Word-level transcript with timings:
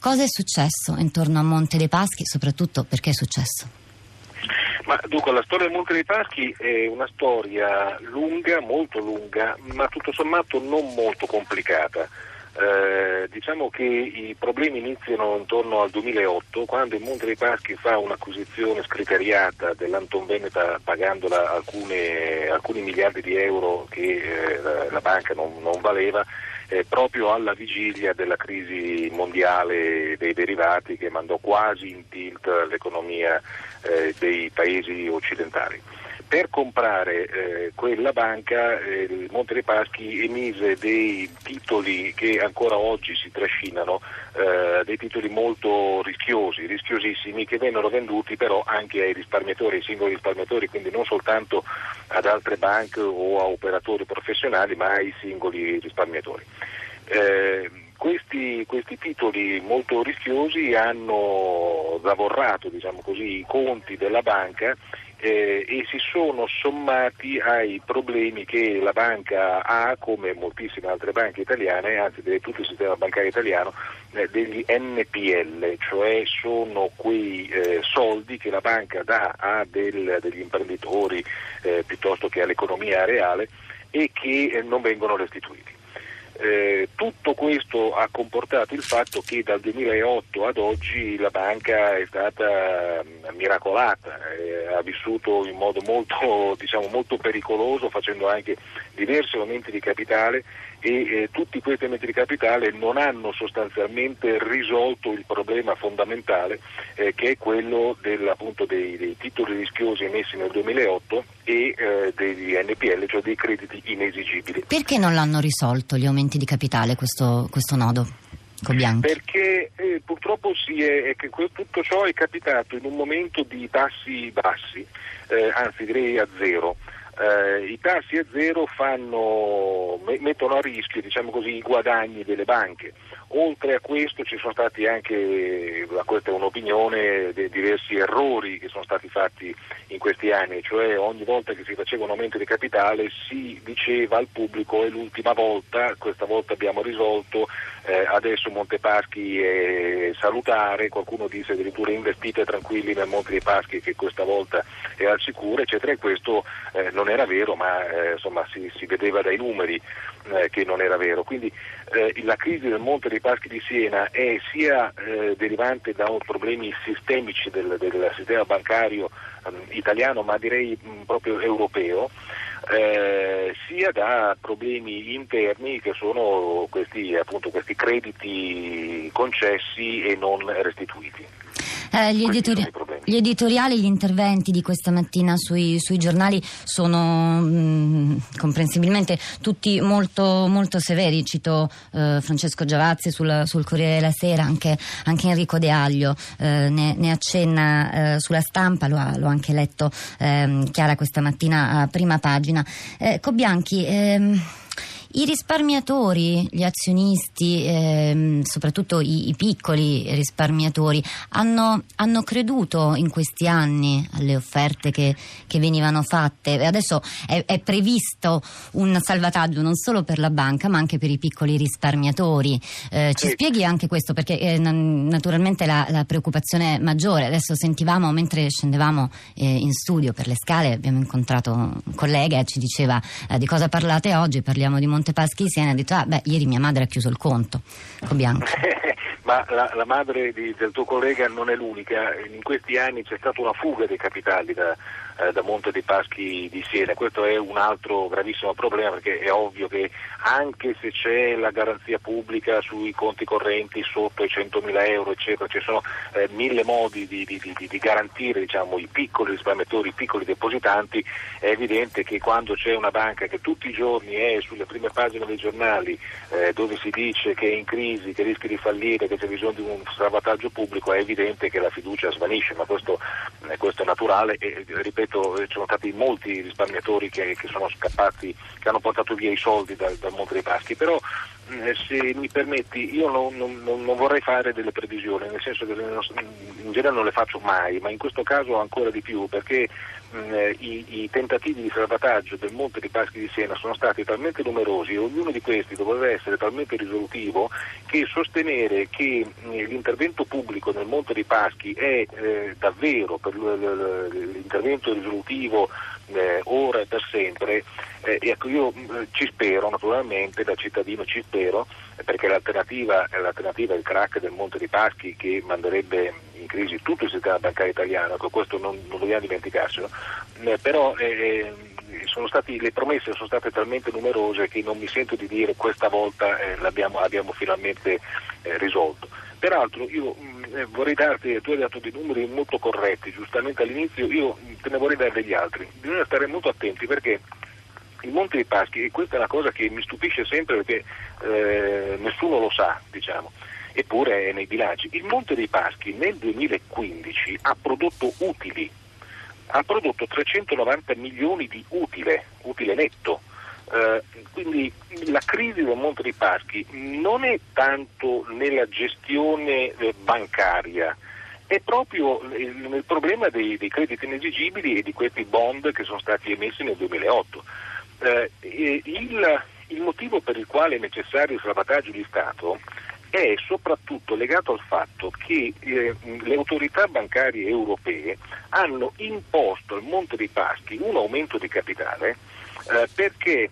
Cosa 0.00 0.22
è 0.22 0.28
successo 0.28 0.94
intorno 0.96 1.40
a 1.40 1.42
Monte 1.42 1.76
dei 1.76 1.88
Paschi, 1.88 2.24
soprattutto 2.24 2.84
perché 2.84 3.10
è 3.10 3.12
successo? 3.12 3.68
Ma 4.84 4.98
dunque 5.08 5.32
la 5.32 5.42
storia 5.42 5.66
del 5.66 5.74
Monte 5.74 5.92
dei 5.92 6.04
Paschi 6.04 6.54
è 6.56 6.86
una 6.86 7.08
storia 7.12 7.98
lunga, 8.02 8.60
molto 8.60 9.00
lunga, 9.00 9.56
ma 9.74 9.88
tutto 9.88 10.12
sommato 10.12 10.62
non 10.62 10.94
molto 10.94 11.26
complicata. 11.26 12.08
Eh, 12.60 13.28
diciamo 13.28 13.70
che 13.70 13.82
i 13.82 14.36
problemi 14.38 14.78
iniziano 14.78 15.36
intorno 15.36 15.80
al 15.80 15.90
2008 15.90 16.64
quando 16.64 16.94
il 16.94 17.02
Monte 17.02 17.26
dei 17.26 17.36
Paschi 17.36 17.74
fa 17.74 17.98
un'acquisizione 17.98 18.82
scriteriata 18.84 19.74
dell'Anton 19.74 20.26
Veneta 20.26 20.80
pagandola 20.82 21.52
alcune, 21.54 22.48
alcuni 22.48 22.82
miliardi 22.82 23.20
di 23.20 23.36
euro 23.36 23.86
che 23.90 24.22
eh, 24.22 24.60
la, 24.90 25.00
banca 25.00 25.34
non, 25.34 25.54
non 25.60 25.80
valeva 25.80 26.24
eh, 26.68 26.84
proprio 26.88 27.32
alla 27.32 27.54
vigilia 27.54 28.12
della 28.12 28.36
crisi 28.36 29.08
mondiale 29.12 30.16
dei 30.18 30.34
derivati 30.34 30.96
che 30.96 31.10
mandò 31.10 31.38
quasi 31.38 31.90
in 31.90 32.08
tilt 32.08 32.46
l'economia 32.68 33.40
eh, 33.82 34.14
dei 34.18 34.50
paesi 34.50 35.08
occidentali. 35.08 35.80
Per 36.28 36.50
comprare 36.50 37.26
eh, 37.26 37.72
quella 37.74 38.12
banca 38.12 38.78
eh, 38.80 39.04
il 39.04 39.28
Monte 39.30 39.54
dei 39.54 39.62
Paschi 39.62 40.24
emise 40.24 40.76
dei 40.76 41.26
titoli 41.42 42.12
che 42.14 42.38
ancora 42.40 42.76
oggi 42.76 43.16
si 43.16 43.30
trascinano, 43.30 44.02
eh, 44.36 44.84
dei 44.84 44.98
titoli 44.98 45.30
molto 45.30 46.02
rischiosi, 46.02 46.66
rischiosissimi, 46.66 47.46
che 47.46 47.56
vennero 47.56 47.88
venduti 47.88 48.36
però 48.36 48.62
anche 48.66 49.04
ai 49.04 49.14
risparmiatori, 49.14 49.76
ai 49.76 49.82
singoli 49.82 50.12
risparmiatori, 50.12 50.68
quindi 50.68 50.90
non 50.90 51.06
soltanto 51.06 51.64
ad 52.08 52.26
altre 52.26 52.58
banche 52.58 53.00
o 53.00 53.38
a 53.40 53.44
operatori 53.44 54.04
professionali, 54.04 54.74
ma 54.74 54.90
ai 54.92 55.14
singoli 55.20 55.78
risparmiatori. 55.78 56.44
Eh, 57.06 57.70
questi, 57.96 58.64
questi, 58.66 58.98
titoli 58.98 59.60
molto 59.60 60.02
rischiosi 60.02 60.74
hanno 60.74 61.98
zavorrato 62.02 62.68
diciamo 62.68 63.00
così, 63.00 63.38
i 63.38 63.44
conti 63.48 63.96
della 63.96 64.20
banca 64.20 64.76
eh, 65.20 65.64
e 65.68 65.84
si 65.90 65.98
sono 65.98 66.46
sommati 66.46 67.38
ai 67.40 67.80
problemi 67.84 68.44
che 68.44 68.78
la 68.80 68.92
banca 68.92 69.64
ha, 69.64 69.96
come 69.98 70.32
moltissime 70.34 70.88
altre 70.88 71.12
banche 71.12 71.40
italiane, 71.40 71.96
anzi 71.96 72.22
tutto 72.40 72.60
il 72.60 72.66
sistema 72.66 72.94
bancario 72.94 73.28
italiano, 73.28 73.72
eh, 74.12 74.28
degli 74.28 74.64
NPL, 74.66 75.76
cioè 75.78 76.22
sono 76.24 76.90
quei 76.94 77.48
eh, 77.48 77.80
soldi 77.82 78.38
che 78.38 78.50
la 78.50 78.60
banca 78.60 79.02
dà 79.02 79.34
a 79.36 79.66
del, 79.68 80.18
degli 80.20 80.40
imprenditori 80.40 81.22
eh, 81.62 81.82
piuttosto 81.86 82.28
che 82.28 82.42
all'economia 82.42 83.04
reale 83.04 83.48
e 83.90 84.10
che 84.12 84.50
eh, 84.52 84.62
non 84.62 84.82
vengono 84.82 85.16
restituiti. 85.16 85.77
Eh, 86.40 86.90
tutto 86.94 87.34
questo 87.34 87.96
ha 87.96 88.06
comportato 88.12 88.72
il 88.72 88.82
fatto 88.82 89.20
che 89.26 89.42
dal 89.42 89.58
2008 89.58 90.46
ad 90.46 90.56
oggi 90.56 91.16
la 91.16 91.30
banca 91.30 91.96
è 91.96 92.06
stata 92.06 93.02
mh, 93.02 93.34
miracolata, 93.36 94.20
eh, 94.36 94.72
ha 94.72 94.80
vissuto 94.82 95.44
in 95.48 95.56
modo 95.56 95.80
molto, 95.84 96.54
diciamo, 96.60 96.86
molto, 96.92 97.16
pericoloso 97.16 97.90
facendo 97.90 98.28
anche 98.28 98.56
diversi 98.94 99.36
aumenti 99.36 99.72
di 99.72 99.80
capitale 99.80 100.44
e 100.78 100.92
eh, 100.92 101.28
tutti 101.32 101.60
questi 101.60 101.84
aumenti 101.84 102.06
di 102.06 102.12
capitale 102.12 102.70
non 102.70 102.98
hanno 102.98 103.32
sostanzialmente 103.32 104.38
risolto 104.40 105.10
il 105.10 105.24
problema 105.26 105.74
fondamentale 105.74 106.60
eh, 106.94 107.14
che 107.16 107.30
è 107.30 107.36
quello 107.36 107.96
dei, 108.00 108.96
dei, 108.96 109.16
titoli 109.18 109.56
rischiosi 109.56 110.04
emessi 110.04 110.36
nel 110.36 110.50
2008 110.52 111.24
e 111.42 111.74
degli 112.34 112.54
NPL, 112.54 113.06
cioè 113.06 113.22
dei 113.22 113.34
crediti 113.34 113.82
inesigibili. 113.84 114.64
Perché 114.66 114.98
non 114.98 115.14
l'hanno 115.14 115.40
risolto 115.40 115.96
gli 115.96 116.06
aumenti 116.06 116.38
di 116.38 116.44
capitale 116.44 116.94
questo, 116.94 117.48
questo 117.50 117.76
nodo? 117.76 118.06
Perché 119.00 119.70
eh, 119.76 120.02
purtroppo 120.04 120.50
è, 120.50 121.10
è 121.10 121.16
che 121.16 121.30
tutto 121.52 121.82
ciò 121.82 122.04
è 122.04 122.12
capitato 122.12 122.76
in 122.76 122.84
un 122.84 122.96
momento 122.96 123.44
di 123.44 123.68
tassi 123.70 124.30
bassi, 124.32 124.84
eh, 125.28 125.50
anzi 125.54 125.84
direi 125.84 126.18
a 126.18 126.26
zero. 126.38 126.76
Eh, 127.20 127.64
I 127.72 127.80
tassi 127.80 128.16
a 128.16 128.24
zero 128.30 128.66
fanno, 128.66 129.98
mettono 130.20 130.56
a 130.56 130.60
rischio 130.60 131.02
diciamo 131.02 131.30
così, 131.30 131.56
i 131.56 131.62
guadagni 131.62 132.22
delle 132.22 132.44
banche. 132.44 132.92
Oltre 133.32 133.74
a 133.74 133.80
questo 133.80 134.22
ci 134.22 134.38
sono 134.38 134.52
stati 134.52 134.86
anche, 134.86 135.86
questa 136.06 136.30
è 136.30 136.34
un'opinione, 136.34 137.32
diversi 137.34 137.96
errori 137.96 138.58
che 138.58 138.68
sono 138.68 138.84
stati 138.84 139.08
fatti 139.08 139.54
in 139.88 139.98
questi 139.98 140.30
anni, 140.30 140.62
cioè 140.62 140.98
ogni 140.98 141.24
volta 141.24 141.52
che 141.52 141.64
si 141.64 141.74
faceva 141.74 142.04
un 142.04 142.10
aumento 142.10 142.38
di 142.38 142.46
capitale 142.46 143.10
si 143.28 143.60
diceva 143.62 144.16
al 144.16 144.28
pubblico 144.32 144.82
è 144.82 144.88
l'ultima 144.88 145.34
volta, 145.34 145.94
questa 145.98 146.24
volta 146.24 146.54
abbiamo 146.54 146.80
risolto, 146.80 147.48
eh, 147.84 148.06
adesso 148.06 148.48
Montepaschi 148.50 149.40
è 149.40 150.12
salutare, 150.18 150.88
qualcuno 150.88 151.26
disse 151.26 151.52
addirittura 151.52 151.90
investite 151.90 152.44
tranquilli 152.44 152.94
nel 152.94 153.08
Monte 153.08 153.30
dei 153.30 153.42
Paschi 153.42 153.80
che 153.80 153.94
questa 153.94 154.24
volta 154.24 154.64
è 154.96 155.04
al 155.04 155.20
sicuro, 155.20 155.62
eccetera, 155.62 155.92
e 155.92 155.98
questo 155.98 156.44
eh, 156.72 156.90
non 156.92 157.07
era 157.08 157.26
vero, 157.26 157.54
ma 157.54 157.86
eh, 157.86 158.12
insomma 158.12 158.46
si, 158.52 158.70
si, 158.76 158.86
vedeva 158.86 159.22
dai 159.22 159.36
numeri 159.36 159.80
eh, 160.32 160.48
che 160.50 160.64
non 160.64 160.80
era 160.80 160.96
vero. 160.96 161.22
Quindi 161.22 161.52
eh, 161.92 162.14
la 162.24 162.36
crisi 162.36 162.68
del 162.68 162.78
Monte 162.78 163.08
dei 163.08 163.20
Paschi 163.20 163.48
di 163.48 163.60
Siena 163.66 164.10
è 164.10 164.38
sia 164.50 164.92
eh, 164.96 165.34
derivante 165.36 165.92
da 165.92 166.06
problemi 166.24 166.72
sistemici 166.84 167.50
del, 167.50 167.76
del 167.78 168.12
sistema 168.16 168.44
bancario 168.44 169.10
ehm, 169.46 169.54
italiano, 169.70 170.22
ma 170.22 170.38
direi 170.38 170.78
mh, 170.80 171.02
proprio 171.04 171.40
europeo, 171.40 172.10
eh, 172.70 173.54
sia 173.66 173.90
da 173.92 174.36
problemi 174.40 175.14
interni 175.14 175.80
che 175.80 175.92
sono 175.94 176.66
questi, 176.68 177.14
appunto, 177.14 177.50
questi 177.50 177.74
crediti 177.74 179.08
concessi 179.12 180.02
e 180.02 180.16
non 180.16 180.44
restituiti. 180.62 181.24
Eh, 181.90 182.12
gli, 182.12 182.24
editori- 182.24 182.70
gli, 183.08 183.16
editoriali, 183.16 183.80
gli 183.80 183.86
interventi 183.86 184.50
di 184.50 184.60
questa 184.60 184.90
mattina 184.90 185.34
sui, 185.36 185.80
sui 185.80 185.96
giornali 185.96 186.42
sono 186.64 187.40
mh, 187.40 187.46
mm, 187.46 188.16
comprensibilmente 188.36 189.18
tutti 189.40 189.80
molto, 189.80 190.46
molto 190.46 190.78
severi. 190.78 191.24
Cito 191.24 191.70
eh, 191.92 192.18
Francesco 192.20 192.64
Giavazzi 192.66 193.10
sul, 193.10 193.44
sul, 193.46 193.64
Corriere 193.64 193.94
della 193.94 194.12
Sera, 194.12 194.42
anche, 194.42 194.76
anche 195.04 195.28
Enrico 195.28 195.58
De 195.58 195.70
Aglio 195.70 196.14
eh, 196.38 196.68
ne, 196.68 196.94
ne, 196.96 197.10
accenna 197.10 198.14
eh, 198.14 198.20
sulla 198.20 198.40
stampa, 198.40 198.88
lo 198.88 198.98
ha, 198.98 199.16
l'ho 199.16 199.26
anche 199.26 199.52
letto 199.52 199.90
ehm, 200.18 200.70
Chiara 200.70 200.94
questa 200.94 201.20
mattina 201.20 201.80
a 201.80 201.86
prima 201.86 202.18
pagina. 202.18 202.64
Eh, 202.98 203.20
Cobianchi. 203.20 204.56
I 205.10 205.24
risparmiatori, 205.24 206.46
gli 206.50 206.62
azionisti, 206.62 207.64
ehm, 207.64 208.42
soprattutto 208.42 209.00
i, 209.00 209.28
i, 209.28 209.34
piccoli 209.34 210.04
risparmiatori, 210.14 211.02
hanno, 211.30 211.84
hanno, 211.96 212.22
creduto 212.22 212.94
in 212.94 213.08
questi 213.08 213.48
anni 213.48 214.06
alle 214.12 214.36
offerte 214.36 214.90
che, 214.90 215.16
che 215.46 215.58
venivano 215.58 216.02
fatte. 216.02 216.62
Adesso 216.62 217.00
è, 217.26 217.42
è, 217.46 217.58
previsto 217.60 218.42
un 218.72 218.98
salvataggio 219.00 219.62
non 219.62 219.76
solo 219.76 220.02
per 220.02 220.18
la 220.18 220.28
banca 220.28 220.68
ma 220.68 220.76
anche 220.76 220.98
per 220.98 221.08
i 221.08 221.16
piccoli 221.16 221.56
risparmiatori. 221.56 222.60
Eh, 222.90 223.12
ci 223.14 223.28
sì. 223.28 223.32
spieghi 223.32 223.64
anche 223.64 223.86
questo 223.86 224.12
perché 224.12 224.38
eh, 224.38 224.58
naturalmente 224.58 225.64
la, 225.64 225.86
la, 225.88 226.04
preoccupazione 226.04 226.78
maggiore. 226.80 227.24
Adesso 227.24 227.54
sentivamo 227.56 228.12
mentre 228.12 228.50
scendevamo 228.50 229.10
eh, 229.34 229.46
in 229.46 229.72
studio 229.72 230.12
per 230.12 230.26
le 230.26 230.36
scale, 230.36 230.72
abbiamo 230.72 230.98
incontrato 230.98 231.52
un 231.52 231.94
collega 231.94 232.38
e 232.38 232.44
ci 232.44 232.58
diceva 232.58 233.00
eh, 233.30 233.38
di 233.38 233.46
cosa 233.46 233.68
parlate 233.68 234.14
oggi, 234.14 234.42
parliamo 234.42 234.78
di 234.78 234.86
Montepaschi 234.98 235.48
Siena 235.48 235.70
ha 235.70 235.74
detto 235.74 235.94
ah 235.94 236.04
beh 236.04 236.22
ieri 236.24 236.46
mia 236.46 236.58
madre 236.58 236.82
ha 236.82 236.86
chiuso 236.86 237.08
il 237.08 237.16
conto 237.16 237.60
con 238.06 238.16
Bianco. 238.16 238.46
Ma 239.22 239.44
la, 239.50 239.70
la 239.74 239.84
madre 239.84 240.32
di, 240.32 240.54
del 240.56 240.72
tuo 240.72 240.84
collega 240.84 241.28
non 241.28 241.50
è 241.50 241.54
l'unica, 241.54 242.14
in 242.34 242.42
questi 242.42 242.78
anni 242.78 243.04
c'è 243.04 243.16
stata 243.18 243.40
una 243.42 243.52
fuga 243.52 243.84
dei 243.84 243.98
capitali 243.98 244.54
da, 244.54 244.74
eh, 245.18 245.32
da 245.32 245.42
Monte 245.42 245.72
dei 245.72 245.82
Paschi 245.82 246.48
di 246.50 246.64
Siena. 246.68 246.94
Questo 246.94 247.24
è 247.24 247.36
un 247.36 247.56
altro 247.56 248.08
gravissimo 248.08 248.54
problema 248.54 248.90
perché 248.90 249.18
è 249.18 249.32
ovvio 249.32 249.68
che 249.68 249.90
anche 250.22 250.74
se 250.80 250.90
c'è 250.90 251.36
la 251.36 251.50
garanzia 251.50 251.98
pubblica 251.98 252.60
sui 252.60 252.92
conti 252.92 253.24
correnti 253.24 253.82
sotto 253.82 254.24
i 254.24 254.28
100.000 254.28 254.88
euro, 254.90 255.12
eccetera, 255.12 255.48
ci 255.48 255.60
sono 255.60 255.82
eh, 256.12 256.28
mille 256.32 256.64
modi 256.64 257.06
di, 257.06 257.24
di, 257.24 257.40
di, 257.40 257.66
di 257.68 257.78
garantire 257.78 258.40
diciamo, 258.40 258.78
i 258.78 258.88
piccoli 258.90 259.32
risparmiatori, 259.32 259.88
i 259.88 259.92
piccoli 259.92 260.24
depositanti, 260.24 261.04
è 261.40 261.48
evidente 261.48 262.04
che 262.04 262.18
quando 262.18 262.54
c'è 262.54 262.74
una 262.74 262.90
banca 262.90 263.26
che 263.26 263.40
tutti 263.40 263.68
i 263.68 263.72
giorni 263.72 264.14
è 264.14 264.38
sulle 264.40 264.66
prime 264.66 264.90
pagine 264.92 265.26
dei 265.26 265.36
giornali 265.36 265.98
eh, 266.30 266.52
dove 266.52 266.76
si 266.76 266.90
dice 266.90 267.34
che 267.34 267.50
è 267.50 267.54
in 267.54 267.64
crisi, 267.64 268.12
che 268.12 268.22
rischia 268.22 268.48
di 268.48 268.56
fallire, 268.56 269.08
che 269.08 269.16
c'è 269.16 269.26
bisogno 269.26 269.52
di 269.52 269.60
un 269.62 269.82
salvataggio 269.96 270.50
pubblico, 270.50 270.92
è 270.92 271.00
evidente 271.00 271.50
che 271.50 271.58
la 271.58 271.70
fiducia 271.70 272.10
svanisce, 272.10 272.54
ma 272.54 272.64
questo, 272.64 272.98
eh, 273.48 273.56
questo 273.56 273.82
è 273.82 273.84
naturale 273.84 274.36
e 274.38 274.64
ripeto 274.66 275.07
ripeto, 275.08 275.46
ci 275.46 275.52
sono 275.52 275.64
stati 275.64 275.92
molti 275.92 276.42
risparmiatori 276.42 277.08
che, 277.08 277.34
che, 277.34 277.48
sono 277.48 277.68
scappati, 277.68 278.34
che 278.60 278.68
hanno 278.68 278.80
portato 278.80 279.14
via 279.14 279.30
i 279.30 279.36
soldi 279.36 279.74
dal, 279.74 279.94
dal 279.96 280.12
Monte 280.12 280.34
dei 280.34 280.42
Paschi, 280.42 280.76
però 280.76 280.94
eh, 280.96 281.37
se 281.86 282.12
mi 282.14 282.28
permetti, 282.28 282.94
io 282.94 283.10
non, 283.10 283.36
non, 283.36 283.62
non, 283.62 283.96
vorrei 283.96 284.20
fare 284.20 284.52
delle 284.52 284.72
previsioni, 284.72 285.28
nel 285.28 285.40
senso 285.40 285.66
che 285.66 285.72
in 285.72 286.72
genere 286.72 286.94
non 286.94 287.04
le 287.04 287.12
faccio 287.12 287.38
mai, 287.38 287.78
ma 287.80 287.90
in 287.90 287.98
questo 287.98 288.22
caso 288.22 288.58
ancora 288.58 288.90
di 288.90 289.00
più, 289.00 289.26
perché 289.28 289.68
mh, 290.10 290.34
eh, 290.34 290.56
i, 290.58 290.84
i, 291.02 291.10
tentativi 291.10 291.62
di 291.62 291.70
salvataggio 291.72 292.36
del 292.36 292.52
Monte 292.52 292.80
di 292.80 292.88
Paschi 292.88 293.20
di 293.20 293.30
Siena 293.32 293.54
sono 293.54 293.74
stati 293.74 294.04
talmente 294.04 294.42
numerosi 294.42 294.92
e 294.92 294.98
ognuno 294.98 295.30
di 295.30 295.40
questi 295.40 295.74
doveva 295.74 296.08
essere 296.10 296.36
talmente 296.36 296.76
risolutivo 296.76 297.50
che 297.86 298.06
sostenere 298.06 298.88
che 298.90 299.26
mh, 299.26 299.50
l'intervento 299.50 300.24
pubblico 300.24 300.72
nel 300.72 300.86
Monte 300.86 301.14
di 301.14 301.24
Paschi 301.24 301.72
è 301.72 302.06
eh, 302.10 302.54
davvero 302.58 303.18
per 303.18 303.34
l'intervento 303.34 304.92
risolutivo 304.92 305.68
eh, 306.12 306.40
ora 306.44 306.80
e 306.80 306.86
per 306.86 307.02
sempre, 307.10 307.64
eh, 308.02 308.18
ecco 308.20 308.48
io 308.48 308.70
mh, 308.70 309.08
ci 309.10 309.26
spero 309.26 309.68
naturalmente 309.68 310.42
da 310.44 310.54
cittadino 310.54 311.04
ci 311.04 311.22
spero 311.22 311.37
perché 312.04 312.28
l'alternativa, 312.28 313.06
l'alternativa 313.10 313.74
è 313.74 313.76
il 313.76 313.82
crack 313.82 314.20
del 314.20 314.30
Monte 314.30 314.58
di 314.58 314.68
Paschi 314.68 315.16
che 315.16 315.42
manderebbe 315.44 316.12
in 316.34 316.46
crisi 316.46 316.80
tutto 316.82 317.04
il 317.04 317.10
sistema 317.10 317.38
bancario 317.38 317.72
italiano, 317.72 318.14
ecco, 318.14 318.28
questo 318.28 318.58
non, 318.58 318.78
non 318.88 318.98
dobbiamo 318.98 319.22
dimenticarselo, 319.22 319.90
eh, 320.44 320.58
però 320.58 320.94
eh, 320.96 321.52
stati, 322.28 322.60
le 322.60 322.72
promesse 322.72 323.12
sono 323.12 323.26
state 323.26 323.50
talmente 323.50 323.90
numerose 323.90 324.48
che 324.48 324.62
non 324.62 324.78
mi 324.78 324.86
sento 324.86 325.16
di 325.16 325.26
dire 325.26 325.54
questa 325.56 325.88
volta 325.88 326.38
eh, 326.38 326.56
l'abbiamo 326.58 326.98
abbiamo 326.98 327.32
finalmente 327.32 328.00
eh, 328.42 328.58
risolto. 328.58 329.08
Peraltro 329.38 329.88
io 329.88 330.14
mh, 330.14 330.56
eh, 330.56 330.64
vorrei 330.66 330.94
darti, 330.94 331.40
tu 331.40 331.52
hai 331.52 331.58
dato 331.58 331.78
dei 331.78 331.92
numeri 331.92 332.26
molto 332.26 332.58
corretti, 332.58 333.12
giustamente 333.12 333.62
all'inizio, 333.62 334.06
io 334.06 334.36
te 334.60 334.68
ne 334.68 334.78
vorrei 334.78 334.96
dare 334.96 335.12
degli 335.12 335.32
altri. 335.32 335.68
Bisogna 335.80 336.04
stare 336.04 336.26
molto 336.26 336.48
attenti 336.48 336.86
perché 336.86 337.20
il 338.02 338.12
Monte 338.12 338.36
dei 338.36 338.44
Paschi, 338.44 338.84
e 338.84 338.90
questa 338.90 339.14
è 339.14 339.18
una 339.18 339.26
cosa 339.26 339.50
che 339.50 339.68
mi 339.70 339.82
stupisce 339.82 340.24
sempre 340.24 340.62
perché 340.62 340.84
eh, 341.22 341.96
nessuno 342.00 342.38
lo 342.38 342.50
sa, 342.50 342.80
diciamo, 342.90 343.32
eppure 343.72 344.28
è 344.28 344.32
nei 344.32 344.46
bilanci. 344.46 344.88
Il 344.92 345.04
Monte 345.04 345.34
dei 345.34 345.48
Paschi 345.48 345.92
nel 345.92 346.16
2015 346.16 347.38
ha 347.42 347.56
prodotto 347.60 348.12
utili, 348.18 348.70
ha 349.46 349.62
prodotto 349.62 350.06
390 350.06 350.94
milioni 350.96 351.46
di 351.48 351.64
utile, 351.68 352.26
utile 352.42 352.74
netto. 352.74 353.20
Uh, 353.70 354.02
quindi 354.32 354.72
la 355.08 355.20
crisi 355.22 355.62
del 355.62 355.76
Monte 355.76 356.00
dei 356.00 356.14
Paschi 356.14 356.64
non 356.70 357.22
è 357.22 357.38
tanto 357.52 358.24
nella 358.30 358.66
gestione 358.66 359.74
eh, 359.76 359.94
bancaria, 360.02 360.96
è 361.48 361.60
proprio 361.60 362.20
nel 362.22 362.84
problema 362.86 363.30
dei, 363.30 363.56
dei, 363.56 363.70
crediti 363.70 364.04
inesigibili 364.04 364.76
e 364.76 364.82
di 364.82 364.92
questi 364.92 365.24
bond 365.24 365.72
che 365.72 365.82
sono 365.82 365.98
stati 365.98 366.32
emessi 366.32 366.62
nel 366.62 366.76
2008. 366.76 367.42
Uh, 367.98 368.28
il, 368.46 368.82
il, 369.68 369.80
motivo 369.80 370.20
per 370.20 370.36
il 370.36 370.46
quale 370.46 370.76
è 370.76 370.78
necessario 370.78 371.34
il 371.34 371.42
salvataggio 371.42 371.90
di 371.90 372.04
Stato 372.08 372.60
è 373.10 373.34
soprattutto 373.44 374.14
legato 374.14 374.52
al 374.52 374.60
fatto 374.60 375.10
che 375.10 375.52
eh, 375.58 375.94
le 376.00 376.34
autorità 376.34 376.86
bancarie 376.86 377.48
europee 377.48 378.16
hanno 378.50 378.92
imposto 378.96 379.74
al 379.74 379.82
Monte 379.82 380.16
dei 380.16 380.28
Paschi 380.28 380.78
un 380.80 380.94
aumento 380.96 381.38
di 381.38 381.48
capitale 381.48 382.16
eh, 382.70 382.88
perché 382.94 383.50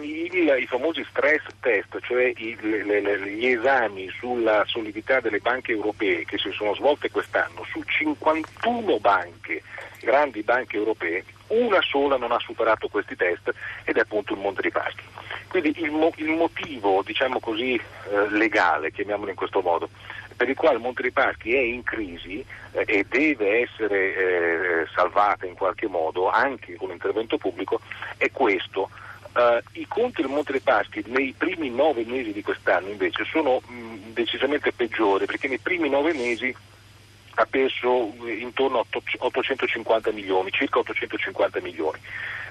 il, 0.00 0.56
i 0.60 0.66
famosi 0.66 1.04
stress 1.08 1.42
test, 1.60 1.98
cioè 2.02 2.32
i, 2.36 2.56
le, 2.60 3.00
le, 3.00 3.30
gli 3.30 3.46
esami 3.46 4.08
sulla 4.10 4.64
solidità 4.66 5.20
delle 5.20 5.38
banche 5.38 5.72
europee 5.72 6.24
che 6.24 6.38
si 6.38 6.50
sono 6.50 6.74
svolte 6.74 7.10
quest'anno, 7.10 7.64
su 7.70 7.82
51 7.82 8.98
banche, 8.98 9.62
grandi 10.00 10.42
banche 10.42 10.76
europee, 10.76 11.24
una 11.48 11.80
sola 11.82 12.16
non 12.16 12.32
ha 12.32 12.38
superato 12.38 12.88
questi 12.88 13.16
test 13.16 13.52
ed 13.84 13.96
è 13.96 14.00
appunto 14.00 14.32
il 14.32 14.40
Monte 14.40 14.62
dei 14.62 14.70
Paschi. 14.70 15.04
Quindi 15.48 15.74
il, 15.80 15.90
mo, 15.90 16.12
il 16.16 16.30
motivo, 16.30 17.02
diciamo 17.04 17.40
così, 17.40 17.74
eh, 17.74 18.30
legale, 18.30 18.92
chiamiamolo 18.92 19.30
in 19.30 19.36
questo 19.36 19.60
modo, 19.60 19.88
per 20.36 20.48
il 20.48 20.56
quale 20.56 20.78
Monte 20.78 21.02
dei 21.02 21.12
Paschi 21.12 21.54
è 21.54 21.60
in 21.60 21.82
crisi 21.82 22.44
eh, 22.72 22.84
e 22.86 23.06
deve 23.08 23.62
essere 23.62 24.14
eh, 24.14 24.86
salvata 24.94 25.46
in 25.46 25.54
qualche 25.54 25.86
modo 25.86 26.28
anche 26.28 26.74
con 26.76 26.88
l'intervento 26.88 27.38
pubblico 27.38 27.80
è 28.16 28.30
questo. 28.30 28.90
Uh, 29.36 29.60
I 29.72 29.86
conti 29.86 30.22
del 30.22 30.30
Monte 30.30 30.52
dei 30.52 30.62
Paschi 30.62 31.02
nei 31.08 31.34
primi 31.36 31.68
nove 31.68 32.06
mesi 32.06 32.32
di 32.32 32.40
quest'anno 32.40 32.88
invece 32.88 33.22
sono 33.24 33.60
mh, 33.66 34.12
decisamente 34.14 34.72
peggiori 34.72 35.26
perché 35.26 35.46
nei 35.46 35.58
primi 35.58 35.90
nove 35.90 36.14
mesi 36.14 36.54
ha 37.38 37.46
perso 37.46 38.14
intorno 38.26 38.80
a 38.80 38.84
850 39.18 40.10
milioni, 40.12 40.50
circa 40.50 40.78
850 40.78 41.60
milioni, 41.60 41.98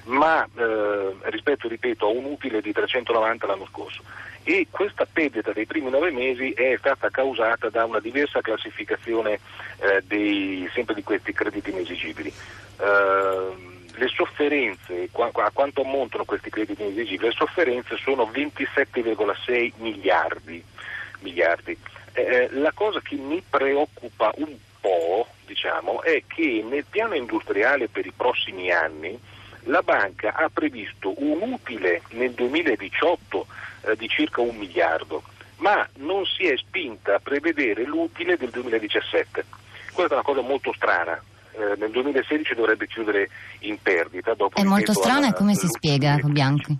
ma 0.04 0.44
eh, 0.44 1.14
rispetto, 1.24 1.68
ripeto, 1.68 2.06
a 2.06 2.10
un 2.10 2.24
utile 2.24 2.60
di 2.60 2.72
390 2.72 3.46
l'anno 3.46 3.66
scorso. 3.66 4.02
E 4.44 4.68
questa 4.70 5.08
perdita 5.12 5.52
dei 5.52 5.66
primi 5.66 5.90
nove 5.90 6.12
mesi 6.12 6.52
è 6.52 6.76
stata 6.78 7.10
causata 7.10 7.68
da 7.68 7.84
una 7.84 7.98
diversa 7.98 8.40
classificazione 8.40 9.40
eh, 9.78 10.02
dei, 10.06 10.68
sempre 10.72 10.94
di 10.94 11.02
questi 11.02 11.32
crediti 11.32 11.70
inesigibili. 11.70 12.32
Eh, 12.78 13.74
le 13.98 14.08
sofferenze, 14.08 15.08
a 15.12 15.50
quanto 15.52 15.82
ammontano 15.82 16.24
questi 16.24 16.50
crediti 16.50 16.82
inesigibili? 16.82 17.28
Le 17.28 17.34
sofferenze 17.34 17.96
sono 17.96 18.30
27,6 18.32 19.72
miliardi. 19.78 20.62
miliardi. 21.20 21.76
Eh, 22.12 22.48
la 22.52 22.72
cosa 22.72 23.00
che 23.00 23.16
mi 23.16 23.42
preoccupa 23.48 24.32
un 24.36 24.56
po' 24.86 25.26
diciamo, 25.44 26.02
è 26.02 26.22
che 26.26 26.64
nel 26.68 26.84
piano 26.88 27.14
industriale 27.14 27.88
per 27.88 28.06
i 28.06 28.12
prossimi 28.14 28.70
anni 28.70 29.18
la 29.64 29.82
banca 29.82 30.34
ha 30.34 30.48
previsto 30.52 31.12
un 31.16 31.40
utile 31.42 32.02
nel 32.10 32.32
2018 32.32 33.46
eh, 33.80 33.96
di 33.96 34.08
circa 34.08 34.40
un 34.40 34.54
miliardo, 34.56 35.24
ma 35.56 35.86
non 35.96 36.24
si 36.24 36.44
è 36.44 36.56
spinta 36.56 37.16
a 37.16 37.20
prevedere 37.20 37.84
l'utile 37.84 38.36
del 38.36 38.50
2017. 38.50 39.44
Questa 39.92 40.12
è 40.12 40.16
una 40.18 40.22
cosa 40.22 40.40
molto 40.42 40.72
strana, 40.76 41.20
eh, 41.52 41.74
nel 41.78 41.90
2016 41.90 42.54
dovrebbe 42.54 42.86
chiudere 42.86 43.28
in 43.60 43.78
perdita. 43.82 44.36
È 44.52 44.62
molto 44.62 44.92
strana 44.92 45.28
e 45.28 45.32
come 45.32 45.54
si 45.54 45.66
spiega, 45.66 46.16
Bianchi? 46.22 46.76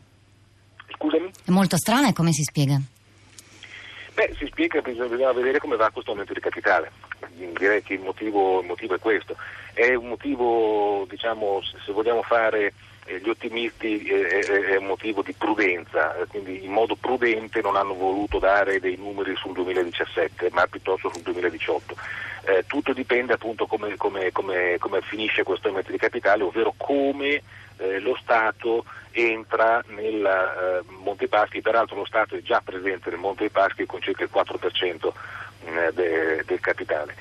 Scusami? 0.95 1.31
È 1.45 1.51
molto 1.51 1.77
strana 1.77 2.09
e 2.09 2.13
come 2.13 2.33
si 2.33 2.43
spiega? 2.43 2.81
Beh, 4.17 4.33
si 4.39 4.47
spiega 4.47 4.81
bisogna 4.81 5.31
vedere 5.33 5.59
come 5.59 5.77
va 5.77 5.91
questo 5.91 6.13
aumento 6.13 6.33
di 6.33 6.41
capitale. 6.41 6.91
Direi 7.29 7.83
che 7.83 7.93
il 7.93 8.01
motivo, 8.01 8.61
il 8.61 8.67
motivo 8.67 8.95
è 8.95 8.99
questo. 8.99 9.37
È 9.75 9.93
un 9.93 10.09
motivo, 10.09 11.05
diciamo, 11.07 11.61
se 11.63 11.93
vogliamo 11.93 12.23
fare 12.23 12.73
gli 13.07 13.29
ottimisti 13.29 14.03
eh, 14.05 14.41
è 14.41 14.77
un 14.77 14.87
motivo 14.87 15.23
di 15.23 15.33
prudenza, 15.33 16.17
quindi 16.29 16.65
in 16.65 16.73
modo 16.73 16.97
prudente 16.97 17.61
non 17.61 17.77
hanno 17.77 17.95
voluto 17.95 18.39
dare 18.39 18.81
dei 18.81 18.97
numeri 18.97 19.35
sul 19.37 19.53
2017, 19.53 20.51
ma 20.53 20.67
piuttosto 20.67 21.11
sul 21.13 21.23
2018. 21.23 21.97
Eh, 22.49 22.65
tutto 22.67 22.93
dipende 22.93 23.33
appunto 23.33 23.67
come, 23.67 23.97
come, 23.97 24.31
come, 24.31 24.77
come, 24.79 25.01
finisce 25.03 25.43
questo 25.43 25.69
aumento 25.69 25.91
di 25.91 25.99
capitale, 25.99 26.45
ovvero 26.45 26.75
come 26.77 27.43
eh, 27.79 27.99
lo 27.99 28.17
Stato 28.21 28.85
entra 29.11 29.83
nel 29.89 30.25
eh, 30.25 30.93
Monte 31.03 31.27
Paschi, 31.27 31.61
peraltro 31.61 31.97
lo 31.97 32.05
Stato 32.05 32.37
è 32.37 32.43
già 32.43 32.61
presente 32.65 33.11
nel 33.11 33.19
Monte 33.19 33.51
Paschi 33.51 33.87
con 33.87 34.01
circa 34.01 34.23
il 34.23 34.31
4% 34.33 35.13
eh, 35.65 35.93
de, 35.93 36.45
del 36.47 36.61
capitale. 36.61 37.17